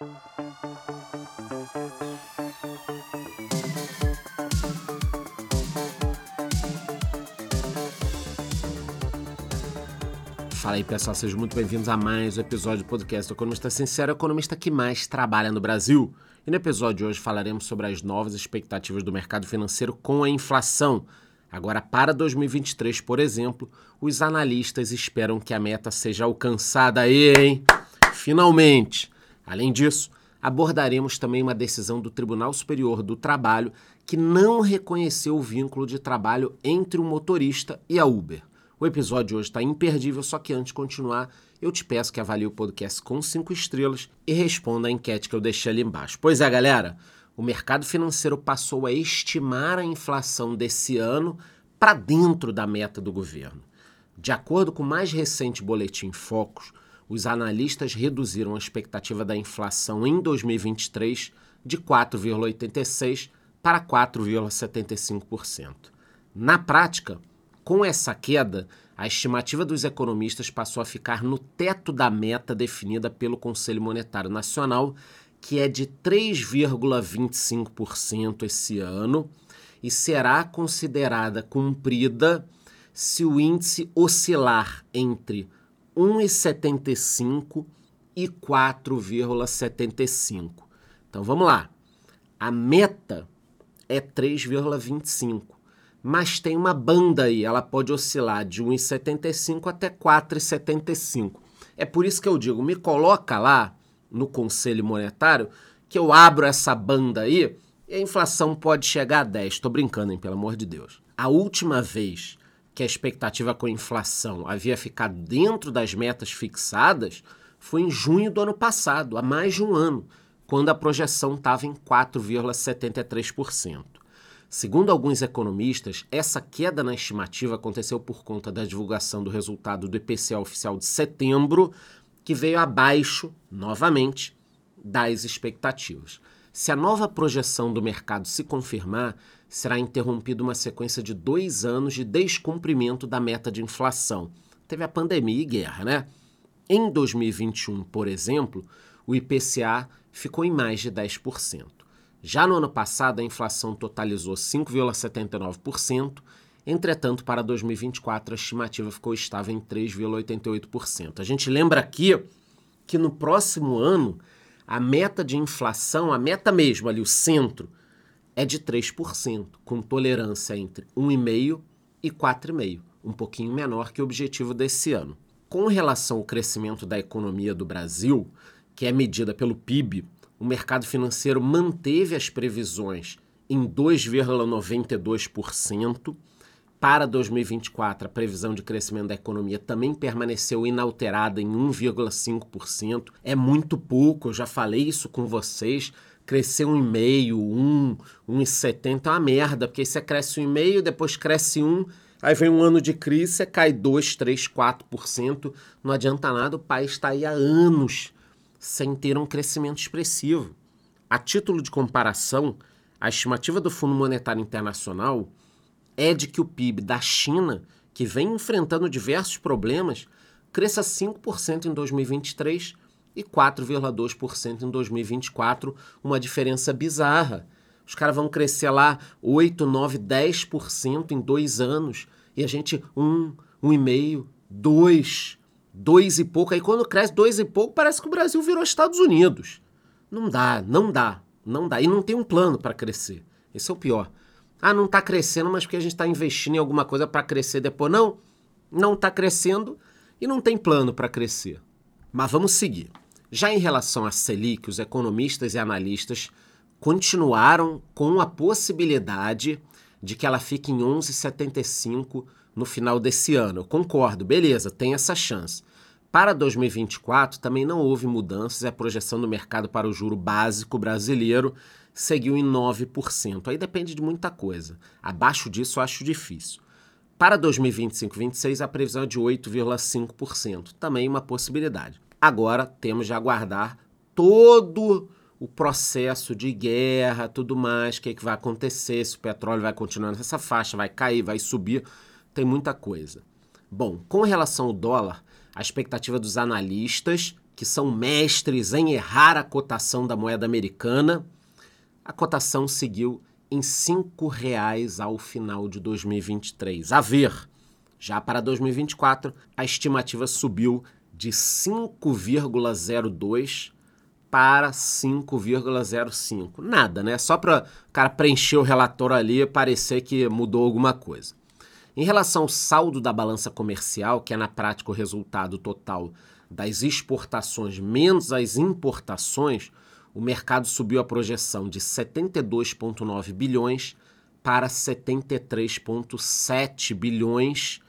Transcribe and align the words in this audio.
Fala 0.00 0.08
aí 10.76 10.84
pessoal, 10.84 11.14
sejam 11.14 11.38
muito 11.38 11.54
bem-vindos 11.54 11.86
a 11.86 11.98
mais 11.98 12.38
um 12.38 12.40
episódio 12.40 12.82
do 12.82 12.88
podcast 12.88 13.30
Economista 13.30 13.68
Sincero, 13.68 14.12
economista 14.12 14.56
que 14.56 14.70
mais 14.70 15.06
trabalha 15.06 15.52
no 15.52 15.60
Brasil. 15.60 16.14
E 16.46 16.50
no 16.50 16.56
episódio 16.56 16.96
de 16.96 17.04
hoje 17.04 17.20
falaremos 17.20 17.66
sobre 17.66 17.86
as 17.86 18.00
novas 18.00 18.32
expectativas 18.32 19.02
do 19.02 19.12
mercado 19.12 19.46
financeiro 19.46 19.92
com 19.92 20.24
a 20.24 20.30
inflação. 20.30 21.04
Agora, 21.52 21.82
para 21.82 22.14
2023, 22.14 23.02
por 23.02 23.20
exemplo, 23.20 23.70
os 24.00 24.22
analistas 24.22 24.92
esperam 24.92 25.38
que 25.38 25.52
a 25.52 25.60
meta 25.60 25.90
seja 25.90 26.24
alcançada 26.24 27.02
aí, 27.02 27.34
hein? 27.36 27.64
Finalmente! 28.14 29.10
Além 29.50 29.72
disso, 29.72 30.12
abordaremos 30.40 31.18
também 31.18 31.42
uma 31.42 31.56
decisão 31.56 32.00
do 32.00 32.08
Tribunal 32.08 32.52
Superior 32.52 33.02
do 33.02 33.16
Trabalho 33.16 33.72
que 34.06 34.16
não 34.16 34.60
reconheceu 34.60 35.36
o 35.36 35.42
vínculo 35.42 35.88
de 35.88 35.98
trabalho 35.98 36.56
entre 36.62 37.00
o 37.00 37.04
motorista 37.04 37.80
e 37.88 37.98
a 37.98 38.04
Uber. 38.04 38.44
O 38.78 38.86
episódio 38.86 39.36
hoje 39.36 39.48
está 39.48 39.60
imperdível, 39.60 40.22
só 40.22 40.38
que 40.38 40.52
antes 40.52 40.66
de 40.66 40.74
continuar, 40.74 41.30
eu 41.60 41.72
te 41.72 41.84
peço 41.84 42.12
que 42.12 42.20
avalie 42.20 42.46
o 42.46 42.50
podcast 42.52 43.02
com 43.02 43.20
cinco 43.20 43.52
estrelas 43.52 44.08
e 44.24 44.32
responda 44.32 44.86
a 44.86 44.90
enquete 44.92 45.28
que 45.28 45.34
eu 45.34 45.40
deixei 45.40 45.72
ali 45.72 45.82
embaixo. 45.82 46.16
Pois 46.20 46.40
é, 46.40 46.48
galera, 46.48 46.96
o 47.36 47.42
mercado 47.42 47.84
financeiro 47.84 48.38
passou 48.38 48.86
a 48.86 48.92
estimar 48.92 49.80
a 49.80 49.84
inflação 49.84 50.54
desse 50.54 50.96
ano 50.96 51.36
para 51.76 51.92
dentro 51.92 52.52
da 52.52 52.68
meta 52.68 53.00
do 53.00 53.12
governo. 53.12 53.64
De 54.16 54.30
acordo 54.30 54.70
com 54.70 54.84
o 54.84 54.86
mais 54.86 55.10
recente 55.10 55.60
boletim 55.60 56.12
Focus, 56.12 56.72
os 57.10 57.26
analistas 57.26 57.92
reduziram 57.92 58.54
a 58.54 58.58
expectativa 58.58 59.22
da 59.24 59.36
inflação 59.36 60.06
em 60.06 60.22
2023 60.22 61.32
de 61.66 61.76
4,86% 61.76 63.30
para 63.60 63.80
4,75%. 63.80 65.74
Na 66.32 66.56
prática, 66.56 67.18
com 67.64 67.84
essa 67.84 68.14
queda, 68.14 68.68
a 68.96 69.08
estimativa 69.08 69.64
dos 69.64 69.82
economistas 69.82 70.50
passou 70.50 70.80
a 70.80 70.86
ficar 70.86 71.24
no 71.24 71.36
teto 71.36 71.92
da 71.92 72.08
meta 72.08 72.54
definida 72.54 73.10
pelo 73.10 73.36
Conselho 73.36 73.82
Monetário 73.82 74.30
Nacional, 74.30 74.94
que 75.40 75.58
é 75.58 75.66
de 75.66 75.86
3,25% 75.86 78.44
esse 78.44 78.78
ano 78.78 79.28
e 79.82 79.90
será 79.90 80.44
considerada 80.44 81.42
cumprida 81.42 82.46
se 82.92 83.24
o 83.24 83.40
índice 83.40 83.90
oscilar 83.96 84.84
entre 84.94 85.48
1,75 85.96 87.64
e 88.16 88.26
4,75. 88.28 90.64
Então 91.08 91.22
vamos 91.22 91.46
lá. 91.46 91.70
A 92.38 92.50
meta 92.50 93.28
é 93.88 94.00
3,25 94.00 95.60
mas 96.02 96.40
tem 96.40 96.56
uma 96.56 96.72
banda 96.72 97.24
aí, 97.24 97.44
ela 97.44 97.60
pode 97.60 97.92
oscilar 97.92 98.44
de 98.44 98.64
1,75 98.64 99.66
até 99.66 99.90
4,75. 99.90 101.32
É 101.76 101.84
por 101.84 102.06
isso 102.06 102.20
que 102.20 102.28
eu 102.28 102.38
digo, 102.38 102.62
me 102.62 102.74
coloca 102.74 103.38
lá 103.38 103.74
no 104.10 104.26
Conselho 104.26 104.84
Monetário 104.84 105.48
que 105.88 105.98
eu 105.98 106.12
abro 106.12 106.46
essa 106.46 106.74
banda 106.74 107.22
aí 107.22 107.56
e 107.86 107.94
a 107.94 108.00
inflação 108.00 108.54
pode 108.54 108.86
chegar 108.86 109.20
a 109.20 109.24
10. 109.24 109.54
Estou 109.54 109.70
brincando, 109.70 110.12
hein, 110.12 110.18
pelo 110.18 110.34
amor 110.34 110.56
de 110.56 110.64
Deus. 110.64 111.02
A 111.16 111.28
última 111.28 111.82
vez 111.82 112.38
que 112.80 112.82
a 112.82 112.86
expectativa 112.86 113.54
com 113.54 113.66
a 113.66 113.70
inflação 113.70 114.48
havia 114.48 114.74
ficado 114.74 115.14
dentro 115.14 115.70
das 115.70 115.92
metas 115.92 116.32
fixadas 116.32 117.22
foi 117.58 117.82
em 117.82 117.90
junho 117.90 118.30
do 118.30 118.40
ano 118.40 118.54
passado, 118.54 119.18
há 119.18 119.22
mais 119.22 119.52
de 119.52 119.62
um 119.62 119.74
ano, 119.74 120.08
quando 120.46 120.70
a 120.70 120.74
projeção 120.74 121.34
estava 121.34 121.66
em 121.66 121.74
4,73%. 121.74 123.84
Segundo 124.48 124.88
alguns 124.88 125.20
economistas, 125.20 126.06
essa 126.10 126.40
queda 126.40 126.82
na 126.82 126.94
estimativa 126.94 127.56
aconteceu 127.56 128.00
por 128.00 128.24
conta 128.24 128.50
da 128.50 128.64
divulgação 128.64 129.22
do 129.22 129.28
resultado 129.28 129.86
do 129.86 129.98
IPCA 129.98 130.38
oficial 130.38 130.78
de 130.78 130.86
setembro, 130.86 131.74
que 132.24 132.34
veio 132.34 132.58
abaixo, 132.58 133.30
novamente, 133.50 134.34
das 134.82 135.24
expectativas. 135.24 136.18
Se 136.50 136.72
a 136.72 136.76
nova 136.76 137.06
projeção 137.06 137.74
do 137.74 137.82
mercado 137.82 138.26
se 138.26 138.42
confirmar, 138.42 139.18
será 139.50 139.76
interrompida 139.76 140.44
uma 140.44 140.54
sequência 140.54 141.02
de 141.02 141.12
dois 141.12 141.64
anos 141.64 141.92
de 141.92 142.04
descumprimento 142.04 143.04
da 143.04 143.18
meta 143.18 143.50
de 143.50 143.60
inflação. 143.60 144.30
Teve 144.68 144.84
a 144.84 144.88
pandemia 144.88 145.42
e 145.42 145.44
guerra, 145.44 145.84
né? 145.84 146.06
Em 146.68 146.88
2021, 146.88 147.82
por 147.82 148.06
exemplo, 148.06 148.64
o 149.04 149.12
IPCA 149.12 149.88
ficou 150.12 150.44
em 150.44 150.52
mais 150.52 150.78
de 150.78 150.92
10%. 150.92 151.66
Já 152.22 152.46
no 152.46 152.54
ano 152.54 152.70
passado, 152.70 153.18
a 153.18 153.24
inflação 153.24 153.74
totalizou 153.74 154.34
5,79%, 154.34 156.22
entretanto, 156.64 157.24
para 157.24 157.42
2024, 157.42 158.34
a 158.34 158.36
estimativa 158.36 158.88
ficou 158.92 159.12
estável 159.12 159.52
em 159.52 159.58
3,88%. 159.58 161.18
A 161.18 161.24
gente 161.24 161.50
lembra 161.50 161.80
aqui 161.80 162.16
que 162.86 162.96
no 162.96 163.10
próximo 163.10 163.78
ano, 163.78 164.16
a 164.64 164.78
meta 164.78 165.24
de 165.24 165.36
inflação, 165.36 166.12
a 166.12 166.18
meta 166.20 166.52
mesmo 166.52 166.88
ali, 166.88 167.00
o 167.00 167.06
centro, 167.06 167.68
é 168.34 168.44
de 168.44 168.58
3%, 168.58 169.46
com 169.64 169.80
tolerância 169.82 170.56
entre 170.56 170.86
1,5% 170.96 171.60
e 172.02 172.10
4,5%, 172.10 172.80
um 173.04 173.12
pouquinho 173.12 173.52
menor 173.52 173.92
que 173.92 174.00
o 174.00 174.04
objetivo 174.04 174.54
desse 174.54 174.92
ano. 174.92 175.16
Com 175.48 175.66
relação 175.66 176.18
ao 176.18 176.24
crescimento 176.24 176.86
da 176.86 176.96
economia 176.98 177.54
do 177.54 177.64
Brasil, 177.64 178.28
que 178.74 178.86
é 178.86 178.92
medida 178.92 179.34
pelo 179.34 179.54
PIB, 179.54 180.04
o 180.38 180.44
mercado 180.44 180.86
financeiro 180.86 181.40
manteve 181.40 182.14
as 182.14 182.28
previsões 182.30 183.16
em 183.48 183.66
2,92%. 183.68 186.14
Para 186.78 187.04
2024, 187.04 188.06
a 188.06 188.10
previsão 188.10 188.54
de 188.54 188.62
crescimento 188.62 189.08
da 189.08 189.14
economia 189.14 189.58
também 189.58 189.92
permaneceu 189.92 190.64
inalterada 190.66 191.42
em 191.42 191.46
1,5%. 191.46 193.10
É 193.22 193.34
muito 193.34 193.76
pouco, 193.76 194.28
eu 194.28 194.32
já 194.32 194.46
falei 194.46 194.84
isso 194.84 195.10
com 195.10 195.26
vocês. 195.26 195.92
Crescer 196.30 196.64
1,5%, 196.64 197.32
1, 197.34 197.96
1,70% 198.28 199.04
é 199.04 199.10
uma 199.10 199.18
merda, 199.18 199.66
porque 199.66 199.84
você 199.84 200.00
cresce 200.00 200.40
1,5%, 200.40 200.80
depois 200.80 201.16
cresce 201.16 201.58
1%, 201.58 201.88
aí 202.22 202.36
vem 202.36 202.48
um 202.48 202.62
ano 202.62 202.80
de 202.80 202.94
crise, 202.94 203.32
você 203.32 203.46
cai 203.46 203.72
2, 203.72 204.14
3, 204.14 204.46
4%. 204.46 205.52
Não 205.82 205.90
adianta 205.90 206.32
nada, 206.32 206.54
o 206.54 206.60
país 206.60 206.92
está 206.92 207.08
aí 207.08 207.26
há 207.26 207.30
anos 207.30 208.14
sem 208.60 208.94
ter 208.94 209.18
um 209.18 209.26
crescimento 209.26 209.78
expressivo. 209.78 210.54
A 211.10 211.18
título 211.18 211.60
de 211.60 211.68
comparação, 211.68 212.56
a 213.00 213.08
estimativa 213.08 213.60
do 213.60 213.68
Fundo 213.68 213.96
Monetário 213.96 214.40
Internacional 214.40 215.28
é 215.96 216.14
de 216.14 216.28
que 216.28 216.40
o 216.40 216.44
PIB 216.44 216.80
da 216.80 217.00
China, 217.00 217.64
que 217.92 218.06
vem 218.06 218.34
enfrentando 218.34 218.88
diversos 218.88 219.36
problemas, 219.36 220.06
cresça 220.52 220.80
5% 220.80 221.64
em 221.64 221.74
2023 221.74 222.76
e 223.14 223.22
4,2% 223.22 224.62
em 224.62 224.70
2024, 224.70 225.74
uma 226.02 226.20
diferença 226.20 226.72
bizarra. 226.72 227.46
Os 227.86 227.94
caras 227.94 228.14
vão 228.14 228.28
crescer 228.28 228.70
lá 228.70 228.98
8, 229.20 229.66
9, 229.66 229.98
10% 229.98 231.10
em 231.10 231.20
dois 231.20 231.60
anos 231.60 232.06
e 232.36 232.44
a 232.44 232.46
gente 232.46 232.82
1, 232.96 233.32
1,5, 233.62 234.26
2 234.48 235.40
dois 235.72 236.18
e 236.18 236.24
pouco. 236.24 236.54
Aí 236.54 236.60
quando 236.60 236.86
cresce 236.86 237.12
dois 237.12 237.38
e 237.38 237.44
pouco, 237.44 237.74
parece 237.74 238.00
que 238.00 238.08
o 238.08 238.10
Brasil 238.10 238.42
virou 238.42 238.62
Estados 238.62 238.98
Unidos. 238.98 239.60
Não 240.10 240.28
dá, 240.28 240.62
não 240.66 240.90
dá, 240.90 241.22
não 241.44 241.68
dá. 241.68 241.80
E 241.80 241.86
não 241.86 242.02
tem 242.02 242.16
um 242.16 242.24
plano 242.24 242.58
para 242.58 242.74
crescer. 242.74 243.24
Esse 243.54 243.70
é 243.70 243.74
o 243.74 243.76
pior. 243.76 244.10
Ah, 244.60 244.74
não 244.74 244.84
está 244.84 245.00
crescendo, 245.00 245.50
mas 245.50 245.64
porque 245.64 245.76
a 245.76 245.80
gente 245.80 245.92
está 245.92 246.06
investindo 246.06 246.56
em 246.56 246.58
alguma 246.58 246.84
coisa 246.84 247.06
para 247.06 247.22
crescer 247.22 247.60
depois. 247.60 247.90
Não, 247.90 248.18
não 248.70 248.94
está 248.94 249.10
crescendo 249.10 249.78
e 250.20 250.26
não 250.26 250.40
tem 250.40 250.56
plano 250.56 250.92
para 250.92 251.08
crescer. 251.08 251.60
Mas 252.12 252.30
vamos 252.30 252.52
seguir. 252.52 252.90
Já 253.32 253.52
em 253.52 253.58
relação 253.58 254.04
à 254.04 254.10
Selic, 254.10 254.68
os 254.68 254.80
economistas 254.80 255.54
e 255.54 255.58
analistas 255.58 256.30
continuaram 256.80 257.80
com 257.94 258.20
a 258.20 258.26
possibilidade 258.26 259.60
de 260.02 260.16
que 260.16 260.26
ela 260.26 260.40
fique 260.40 260.72
em 260.72 260.78
11,75 260.78 262.24
no 262.56 262.64
final 262.64 262.98
desse 262.98 263.36
ano. 263.36 263.60
Eu 263.60 263.64
concordo, 263.64 264.24
beleza, 264.24 264.68
tem 264.68 264.94
essa 264.94 265.14
chance. 265.14 265.62
Para 266.10 266.32
2024 266.32 267.38
também 267.38 267.64
não 267.64 267.78
houve 267.78 268.04
mudanças 268.04 268.62
e 268.62 268.66
a 268.66 268.72
projeção 268.72 269.20
do 269.20 269.28
mercado 269.28 269.68
para 269.68 269.86
o 269.86 269.92
juro 269.92 270.16
básico 270.16 270.76
brasileiro 270.76 271.54
seguiu 271.94 272.36
em 272.36 272.44
9%. 272.44 273.46
Aí 273.46 273.56
depende 273.56 273.94
de 273.94 274.02
muita 274.02 274.28
coisa. 274.28 274.76
Abaixo 275.00 275.48
disso 275.48 275.78
eu 275.78 275.84
acho 275.84 276.02
difícil. 276.02 276.60
Para 277.16 277.38
2025-26 277.38 278.60
a 278.60 278.66
previsão 278.66 279.04
é 279.04 279.06
de 279.06 279.20
8,5%, 279.20 280.72
também 280.80 281.08
uma 281.08 281.20
possibilidade. 281.20 282.00
Agora 282.20 282.66
temos 282.66 283.06
de 283.06 283.12
aguardar 283.12 283.78
todo 284.14 285.08
o 285.38 285.48
processo 285.48 286.34
de 286.34 286.52
guerra, 286.52 287.28
tudo 287.28 287.56
mais, 287.56 287.96
o 287.96 288.02
que, 288.02 288.10
é 288.10 288.14
que 288.14 288.24
vai 288.24 288.34
acontecer, 288.34 289.04
se 289.04 289.16
o 289.16 289.20
petróleo 289.20 289.62
vai 289.62 289.72
continuar 289.72 290.12
nessa 290.12 290.38
faixa, 290.38 290.76
vai 290.76 290.88
cair, 290.88 291.22
vai 291.22 291.38
subir 291.38 291.82
tem 292.32 292.44
muita 292.44 292.72
coisa. 292.72 293.22
Bom, 293.70 294.00
com 294.08 294.22
relação 294.22 294.66
ao 294.66 294.72
dólar, 294.72 295.24
a 295.54 295.60
expectativa 295.60 296.18
dos 296.18 296.36
analistas, 296.36 297.36
que 297.54 297.64
são 297.64 297.90
mestres 297.90 298.72
em 298.72 298.92
errar 298.92 299.36
a 299.36 299.44
cotação 299.44 300.06
da 300.06 300.16
moeda 300.16 300.46
americana, 300.46 301.26
a 302.04 302.12
cotação 302.12 302.66
seguiu 302.66 303.22
em 303.50 303.56
R$ 303.56 303.62
5,00 303.62 305.02
ao 305.02 305.18
final 305.18 305.68
de 305.68 305.78
2023. 305.80 306.92
A 306.92 307.00
ver, 307.00 307.48
já 307.98 308.20
para 308.20 308.40
2024, 308.40 309.34
a 309.56 309.64
estimativa 309.64 310.26
subiu 310.26 310.82
de 311.20 311.28
5,02 311.28 313.72
para 314.30 314.70
5,05. 314.70 316.62
Nada, 316.62 317.02
né? 317.02 317.18
Só 317.18 317.36
para 317.36 317.58
o 317.58 317.64
cara 317.92 318.08
preencher 318.08 318.56
o 318.56 318.62
relatório 318.62 319.14
ali 319.14 319.42
e 319.42 319.46
parecer 319.46 320.00
que 320.00 320.26
mudou 320.30 320.64
alguma 320.64 320.94
coisa. 320.94 321.34
Em 321.94 322.04
relação 322.04 322.40
ao 322.42 322.48
saldo 322.48 323.02
da 323.02 323.12
balança 323.12 323.50
comercial, 323.50 324.22
que 324.22 324.32
é 324.32 324.36
na 324.36 324.48
prática 324.48 324.90
o 324.90 324.94
resultado 324.94 325.58
total 325.58 326.10
das 326.50 326.82
exportações 326.82 327.78
menos 327.78 328.32
as 328.32 328.56
importações, 328.56 329.70
o 330.14 330.22
mercado 330.22 330.66
subiu 330.66 331.00
a 331.00 331.04
projeção 331.04 331.68
de 331.68 331.80
72,9 331.80 333.34
bilhões 333.34 333.94
para 334.42 334.68
73,7 334.68 336.94
bilhões. 336.94 337.82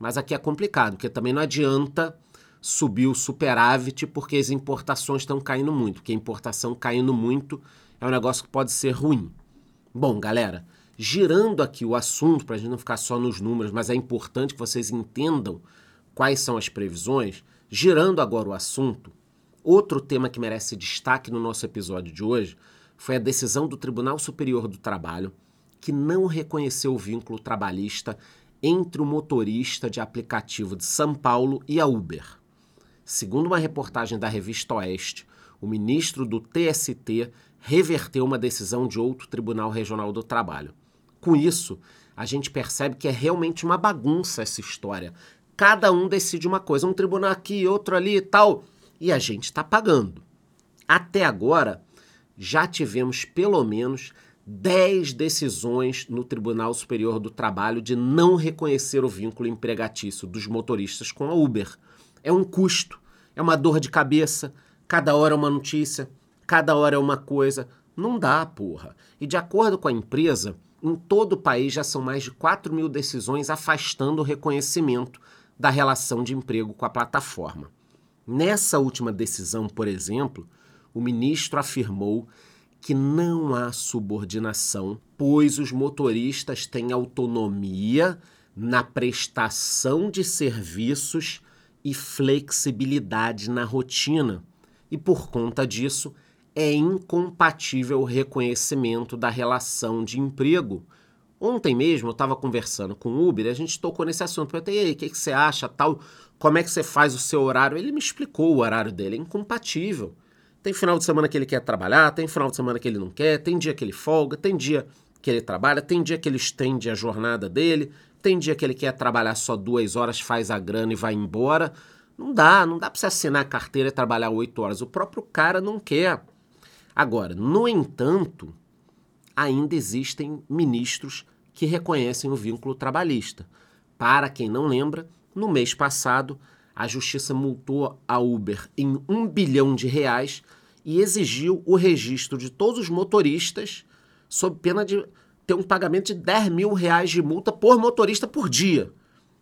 Mas 0.00 0.16
aqui 0.16 0.34
é 0.34 0.38
complicado, 0.38 0.94
porque 0.94 1.08
também 1.08 1.32
não 1.32 1.42
adianta 1.42 2.18
subir 2.62 3.08
o 3.08 3.14
superávit 3.14 4.06
porque 4.06 4.36
as 4.36 4.48
importações 4.48 5.22
estão 5.22 5.40
caindo 5.40 5.72
muito, 5.72 5.96
porque 5.96 6.12
a 6.12 6.14
importação 6.14 6.76
caindo 6.76 7.12
muito 7.12 7.60
é 8.00 8.06
um 8.06 8.10
negócio 8.10 8.44
que 8.44 8.48
pode 8.48 8.70
ser 8.70 8.92
ruim. 8.92 9.32
Bom, 9.92 10.20
galera, 10.20 10.64
girando 10.96 11.60
aqui 11.60 11.84
o 11.84 11.96
assunto, 11.96 12.46
para 12.46 12.54
a 12.54 12.58
gente 12.58 12.70
não 12.70 12.78
ficar 12.78 12.96
só 12.96 13.18
nos 13.18 13.40
números, 13.40 13.72
mas 13.72 13.90
é 13.90 13.96
importante 13.96 14.54
que 14.54 14.60
vocês 14.60 14.90
entendam 14.90 15.60
quais 16.14 16.38
são 16.38 16.56
as 16.56 16.68
previsões. 16.68 17.42
Girando 17.68 18.20
agora 18.20 18.48
o 18.48 18.52
assunto, 18.52 19.10
outro 19.64 20.00
tema 20.00 20.28
que 20.28 20.38
merece 20.38 20.76
destaque 20.76 21.32
no 21.32 21.40
nosso 21.40 21.66
episódio 21.66 22.14
de 22.14 22.22
hoje 22.22 22.56
foi 22.96 23.16
a 23.16 23.20
decisão 23.20 23.66
do 23.66 23.76
Tribunal 23.76 24.20
Superior 24.20 24.68
do 24.68 24.78
Trabalho, 24.78 25.32
que 25.80 25.90
não 25.90 26.26
reconheceu 26.26 26.94
o 26.94 26.98
vínculo 26.98 27.40
trabalhista 27.40 28.16
entre 28.62 29.02
o 29.02 29.04
motorista 29.04 29.90
de 29.90 30.00
aplicativo 30.00 30.76
de 30.76 30.84
São 30.84 31.12
Paulo 31.12 31.60
e 31.66 31.80
a 31.80 31.86
Uber. 31.86 32.41
Segundo 33.14 33.44
uma 33.44 33.58
reportagem 33.58 34.18
da 34.18 34.26
revista 34.26 34.72
Oeste, 34.72 35.26
o 35.60 35.66
ministro 35.66 36.24
do 36.24 36.40
TST 36.40 37.30
reverteu 37.60 38.24
uma 38.24 38.38
decisão 38.38 38.88
de 38.88 38.98
outro 38.98 39.28
Tribunal 39.28 39.68
Regional 39.68 40.10
do 40.14 40.22
Trabalho. 40.22 40.72
Com 41.20 41.36
isso, 41.36 41.78
a 42.16 42.24
gente 42.24 42.50
percebe 42.50 42.96
que 42.96 43.06
é 43.06 43.10
realmente 43.10 43.66
uma 43.66 43.76
bagunça 43.76 44.40
essa 44.40 44.62
história. 44.62 45.12
Cada 45.54 45.92
um 45.92 46.08
decide 46.08 46.48
uma 46.48 46.58
coisa, 46.58 46.86
um 46.86 46.94
tribunal 46.94 47.30
aqui, 47.30 47.66
outro 47.66 47.94
ali 47.94 48.16
e 48.16 48.22
tal, 48.22 48.64
e 48.98 49.12
a 49.12 49.18
gente 49.18 49.44
está 49.44 49.62
pagando. 49.62 50.22
Até 50.88 51.22
agora, 51.26 51.84
já 52.38 52.66
tivemos 52.66 53.26
pelo 53.26 53.62
menos 53.62 54.14
10 54.46 55.12
decisões 55.12 56.08
no 56.08 56.24
Tribunal 56.24 56.72
Superior 56.72 57.20
do 57.20 57.28
Trabalho 57.28 57.82
de 57.82 57.94
não 57.94 58.36
reconhecer 58.36 59.04
o 59.04 59.08
vínculo 59.08 59.50
empregatício 59.50 60.26
dos 60.26 60.46
motoristas 60.46 61.12
com 61.12 61.24
a 61.24 61.34
Uber. 61.34 61.76
É 62.24 62.32
um 62.32 62.42
custo, 62.42 63.01
é 63.34 63.42
uma 63.42 63.56
dor 63.56 63.80
de 63.80 63.90
cabeça, 63.90 64.54
cada 64.86 65.14
hora 65.14 65.34
é 65.34 65.36
uma 65.36 65.50
notícia, 65.50 66.10
cada 66.46 66.74
hora 66.76 66.96
é 66.96 66.98
uma 66.98 67.16
coisa. 67.16 67.68
Não 67.96 68.18
dá, 68.18 68.44
porra. 68.44 68.96
E 69.20 69.26
de 69.26 69.36
acordo 69.36 69.78
com 69.78 69.88
a 69.88 69.92
empresa, 69.92 70.56
em 70.82 70.96
todo 70.96 71.34
o 71.34 71.36
país 71.36 71.72
já 71.72 71.84
são 71.84 72.02
mais 72.02 72.22
de 72.24 72.30
4 72.30 72.74
mil 72.74 72.88
decisões 72.88 73.50
afastando 73.50 74.20
o 74.20 74.24
reconhecimento 74.24 75.20
da 75.58 75.70
relação 75.70 76.24
de 76.24 76.34
emprego 76.34 76.74
com 76.74 76.84
a 76.84 76.90
plataforma. 76.90 77.70
Nessa 78.26 78.78
última 78.78 79.12
decisão, 79.12 79.68
por 79.68 79.86
exemplo, 79.86 80.48
o 80.92 81.00
ministro 81.00 81.58
afirmou 81.58 82.28
que 82.80 82.94
não 82.94 83.54
há 83.54 83.72
subordinação, 83.72 85.00
pois 85.16 85.58
os 85.58 85.70
motoristas 85.70 86.66
têm 86.66 86.90
autonomia 86.92 88.18
na 88.56 88.82
prestação 88.82 90.10
de 90.10 90.24
serviços 90.24 91.40
e 91.84 91.92
flexibilidade 91.92 93.50
na 93.50 93.64
rotina. 93.64 94.42
E 94.90 94.98
por 94.98 95.30
conta 95.30 95.66
disso, 95.66 96.14
é 96.54 96.72
incompatível 96.72 98.00
o 98.00 98.04
reconhecimento 98.04 99.16
da 99.16 99.28
relação 99.28 100.04
de 100.04 100.20
emprego. 100.20 100.84
Ontem 101.40 101.74
mesmo 101.74 102.08
eu 102.08 102.12
estava 102.12 102.36
conversando 102.36 102.94
com 102.94 103.08
o 103.08 103.28
Uber 103.28 103.46
a 103.50 103.54
gente 103.54 103.80
tocou 103.80 104.06
nesse 104.06 104.22
assunto. 104.22 104.50
Perguntei, 104.50 104.78
aí, 104.78 104.92
o 104.92 104.96
que, 104.96 105.08
que 105.08 105.18
você 105.18 105.32
acha, 105.32 105.68
tal? 105.68 106.00
Como 106.38 106.58
é 106.58 106.62
que 106.62 106.70
você 106.70 106.82
faz 106.82 107.14
o 107.14 107.18
seu 107.18 107.42
horário? 107.42 107.76
Ele 107.76 107.90
me 107.90 107.98
explicou 107.98 108.54
o 108.54 108.58
horário 108.58 108.92
dele, 108.92 109.16
é 109.16 109.18
incompatível. 109.18 110.14
Tem 110.62 110.72
final 110.72 110.96
de 110.96 111.04
semana 111.04 111.28
que 111.28 111.36
ele 111.36 111.46
quer 111.46 111.60
trabalhar, 111.60 112.12
tem 112.12 112.28
final 112.28 112.48
de 112.48 112.56
semana 112.56 112.78
que 112.78 112.86
ele 112.86 112.98
não 112.98 113.10
quer, 113.10 113.38
tem 113.38 113.58
dia 113.58 113.74
que 113.74 113.82
ele 113.82 113.92
folga, 113.92 114.36
tem 114.36 114.56
dia 114.56 114.86
que 115.20 115.30
ele 115.30 115.40
trabalha, 115.40 115.82
tem 115.82 116.02
dia 116.02 116.18
que 116.18 116.28
ele 116.28 116.36
estende 116.36 116.88
a 116.88 116.94
jornada 116.94 117.48
dele, 117.48 117.90
tem 118.22 118.38
dia 118.38 118.54
que 118.54 118.64
ele 118.64 118.74
quer 118.74 118.92
trabalhar 118.92 119.34
só 119.34 119.56
duas 119.56 119.96
horas, 119.96 120.20
faz 120.20 120.50
a 120.50 120.58
grana 120.58 120.92
e 120.92 120.96
vai 120.96 121.12
embora. 121.12 121.72
Não 122.16 122.32
dá, 122.32 122.64
não 122.64 122.78
dá 122.78 122.88
para 122.88 122.98
você 122.98 123.06
assinar 123.06 123.42
a 123.42 123.48
carteira 123.48 123.88
e 123.88 123.92
trabalhar 123.92 124.30
oito 124.30 124.62
horas. 124.62 124.80
O 124.80 124.86
próprio 124.86 125.22
cara 125.22 125.60
não 125.60 125.80
quer. 125.80 126.22
Agora, 126.94 127.34
no 127.34 127.66
entanto, 127.66 128.54
ainda 129.34 129.74
existem 129.74 130.42
ministros 130.48 131.26
que 131.52 131.66
reconhecem 131.66 132.30
o 132.30 132.36
vínculo 132.36 132.74
trabalhista. 132.74 133.46
Para 133.98 134.28
quem 134.28 134.48
não 134.48 134.66
lembra, 134.66 135.08
no 135.34 135.50
mês 135.50 135.74
passado, 135.74 136.38
a 136.74 136.86
justiça 136.86 137.34
multou 137.34 138.00
a 138.06 138.18
Uber 138.18 138.68
em 138.76 139.02
um 139.08 139.26
bilhão 139.26 139.74
de 139.74 139.86
reais 139.86 140.42
e 140.84 141.00
exigiu 141.00 141.62
o 141.66 141.76
registro 141.76 142.38
de 142.38 142.50
todos 142.50 142.80
os 142.80 142.88
motoristas 142.88 143.84
sob 144.28 144.58
pena 144.60 144.84
de 144.84 145.04
ter 145.46 145.54
um 145.54 145.62
pagamento 145.62 146.06
de 146.06 146.14
10 146.14 146.48
mil 146.48 146.72
reais 146.72 147.10
de 147.10 147.22
multa 147.22 147.52
por 147.52 147.78
motorista 147.78 148.26
por 148.26 148.48
dia. 148.48 148.92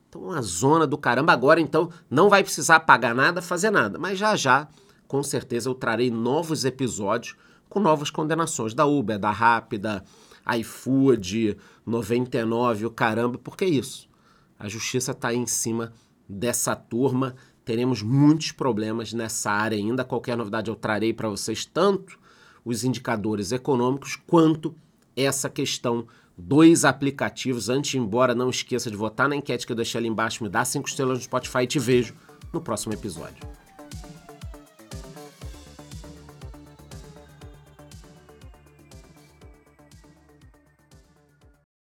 Então, 0.09 0.23
uma 0.23 0.43
zona 0.43 0.87
do 0.87 0.99
caramba. 0.99 1.33
Agora, 1.33 1.61
então, 1.61 1.91
não 2.09 2.29
vai 2.29 2.43
precisar 2.43 2.81
pagar 2.81 3.15
nada, 3.15 3.41
fazer 3.41 3.71
nada. 3.71 3.99
Mas 3.99 4.19
já 4.19 4.35
já 4.35 4.69
com 5.11 5.25
certeza 5.25 5.69
eu 5.69 5.75
trarei 5.75 6.09
novos 6.09 6.65
episódios 6.65 7.35
com 7.69 7.81
novas 7.81 8.11
condenações 8.11 8.75
da 8.75 8.87
Uber, 8.87 9.19
da 9.19 9.33
Rápida, 9.33 10.05
iFood, 10.61 11.57
99, 11.85 12.87
o 12.87 12.91
caramba, 12.93 13.37
porque 13.37 13.65
é 13.65 13.69
isso. 13.69 14.09
A 14.57 14.69
justiça 14.69 15.11
está 15.11 15.35
em 15.35 15.49
cima 15.49 15.93
dessa 16.29 16.77
turma. 16.77 17.35
Teremos 17.65 18.03
muitos 18.03 18.53
problemas 18.53 19.13
nessa 19.13 19.51
área 19.51 19.77
ainda. 19.77 20.05
Qualquer 20.05 20.37
novidade 20.37 20.71
eu 20.71 20.77
trarei 20.77 21.13
para 21.13 21.29
vocês, 21.29 21.65
tanto 21.65 22.17
os 22.65 22.85
indicadores 22.85 23.51
econômicos 23.51 24.15
quanto 24.15 24.77
essa 25.25 25.49
questão 25.49 26.07
dos 26.37 26.85
aplicativos. 26.85 27.69
Antes 27.69 27.91
de 27.91 27.99
ir 27.99 28.01
embora, 28.01 28.35
não 28.35 28.51
esqueça 28.51 28.91
de 28.91 28.97
votar 28.97 29.29
na 29.29 29.37
enquete 29.37 29.67
que 29.67 29.73
eu 29.73 29.77
deixei 29.77 29.99
ali 29.99 30.09
embaixo, 30.09 30.43
me 30.43 30.49
dá 30.49 30.65
cinco 30.65 30.89
estrelas 30.89 31.19
no 31.19 31.25
Spotify 31.25 31.61
e 31.61 31.67
te 31.67 31.79
vejo 31.79 32.15
no 32.53 32.61
próximo 32.61 32.93
episódio. 32.95 33.60